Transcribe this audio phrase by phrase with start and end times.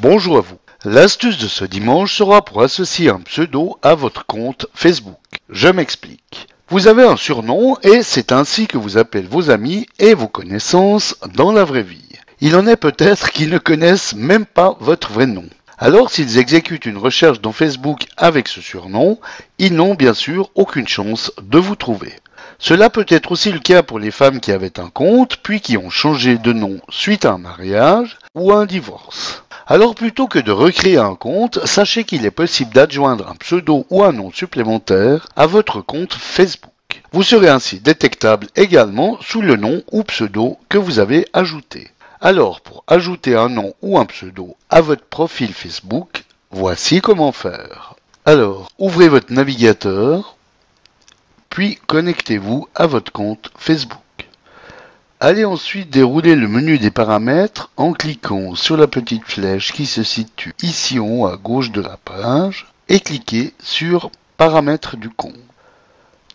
[0.00, 0.58] Bonjour à vous.
[0.84, 5.14] L'astuce de ce dimanche sera pour associer un pseudo à votre compte Facebook.
[5.48, 6.48] Je m'explique.
[6.68, 11.14] Vous avez un surnom et c'est ainsi que vous appelez vos amis et vos connaissances
[11.34, 12.08] dans la vraie vie.
[12.40, 15.48] Il en est peut-être qui ne connaissent même pas votre vrai nom.
[15.78, 19.20] Alors s'ils exécutent une recherche dans Facebook avec ce surnom,
[19.58, 22.12] ils n'ont bien sûr aucune chance de vous trouver.
[22.58, 25.76] Cela peut être aussi le cas pour les femmes qui avaient un compte puis qui
[25.76, 29.43] ont changé de nom suite à un mariage ou à un divorce.
[29.66, 34.04] Alors plutôt que de recréer un compte, sachez qu'il est possible d'adjoindre un pseudo ou
[34.04, 36.70] un nom supplémentaire à votre compte Facebook.
[37.12, 41.88] Vous serez ainsi détectable également sous le nom ou pseudo que vous avez ajouté.
[42.20, 47.96] Alors pour ajouter un nom ou un pseudo à votre profil Facebook, voici comment faire.
[48.26, 50.36] Alors ouvrez votre navigateur,
[51.48, 54.03] puis connectez-vous à votre compte Facebook.
[55.26, 60.02] Allez ensuite dérouler le menu des paramètres en cliquant sur la petite flèche qui se
[60.02, 65.32] situe ici en haut à gauche de la page et cliquez sur Paramètres du compte.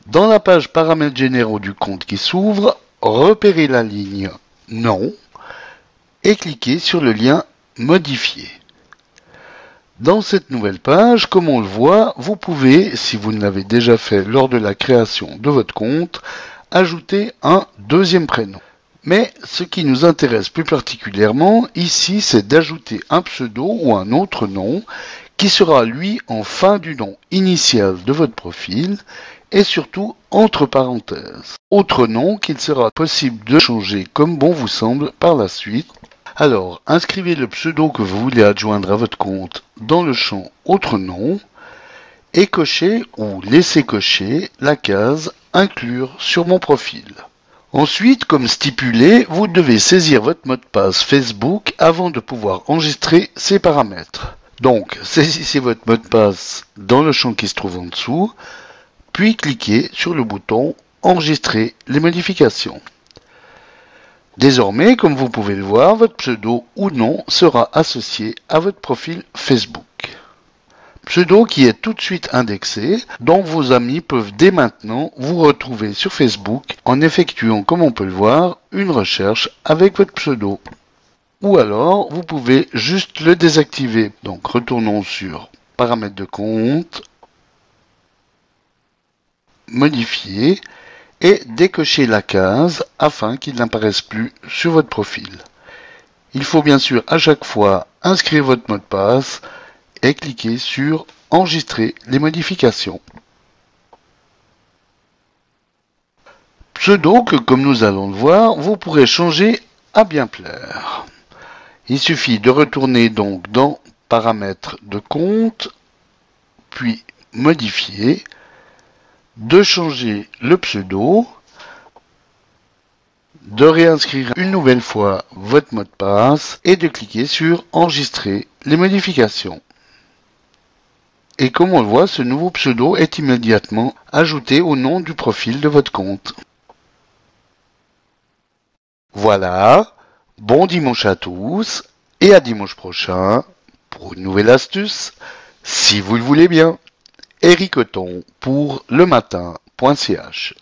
[0.08, 4.32] Dans la page Paramètres généraux du compte qui s'ouvre, repérez la ligne
[4.70, 5.14] Nom
[6.24, 7.44] et cliquez sur le lien
[7.78, 8.50] Modifier.
[10.00, 13.98] Dans cette nouvelle page, comme on le voit, vous pouvez, si vous ne l'avez déjà
[13.98, 16.24] fait lors de la création de votre compte,
[16.72, 18.60] ajouter un deuxième prénom.
[19.10, 24.46] Mais ce qui nous intéresse plus particulièrement ici, c'est d'ajouter un pseudo ou un autre
[24.46, 24.84] nom
[25.36, 29.00] qui sera lui en fin du nom initial de votre profil
[29.52, 31.56] et surtout entre parenthèses.
[31.72, 35.92] Autre nom qu'il sera possible de changer comme bon vous semble par la suite
[36.36, 41.00] alors, inscrivez le pseudo que vous voulez adjoindre à votre compte dans le champ Autre
[41.00, 41.40] nom
[42.34, 47.04] et cochez ou laissez cocher la case Inclure sur mon profil.
[47.72, 53.30] Ensuite, comme stipulé, vous devez saisir votre mot de passe Facebook avant de pouvoir enregistrer
[53.36, 54.36] ces paramètres.
[54.60, 58.34] Donc, saisissez votre mot de passe dans le champ qui se trouve en dessous,
[59.14, 62.82] puis cliquez sur le bouton Enregistrer les modifications.
[64.38, 69.24] Désormais, comme vous pouvez le voir, votre pseudo ou nom sera associé à votre profil
[69.34, 69.86] Facebook.
[71.10, 75.94] Pseudo qui est tout de suite indexé, donc vos amis peuvent dès maintenant vous retrouver
[75.94, 80.60] sur Facebook en effectuant, comme on peut le voir, une recherche avec votre pseudo.
[81.42, 84.12] Ou alors, vous pouvez juste le désactiver.
[84.22, 87.02] Donc, retournons sur Paramètres de compte,
[89.68, 90.62] Modifier,
[91.22, 95.40] et décochez la case afin qu'il n'apparaisse plus sur votre profil.
[96.36, 99.42] Il faut bien sûr à chaque fois inscrire votre mot de passe
[100.02, 103.00] et cliquer sur Enregistrer les modifications.
[106.74, 109.60] Pseudo que, comme nous allons le voir, vous pourrez changer
[109.94, 111.06] à bien plaire.
[111.88, 115.70] Il suffit de retourner donc dans Paramètres de compte,
[116.72, 118.24] puis Modifier,
[119.38, 121.28] de changer le pseudo,
[123.44, 128.78] de réinscrire une nouvelle fois votre mot de passe et de cliquer sur Enregistrer les
[128.78, 129.62] modifications.
[131.42, 135.62] Et comme on le voit, ce nouveau pseudo est immédiatement ajouté au nom du profil
[135.62, 136.34] de votre compte.
[139.14, 139.96] Voilà,
[140.38, 141.84] bon dimanche à tous
[142.20, 143.46] et à dimanche prochain
[143.90, 145.14] pour une nouvelle astuce,
[145.64, 146.78] si vous le voulez bien.
[147.42, 147.76] Eric
[148.42, 150.56] pour le matin.ch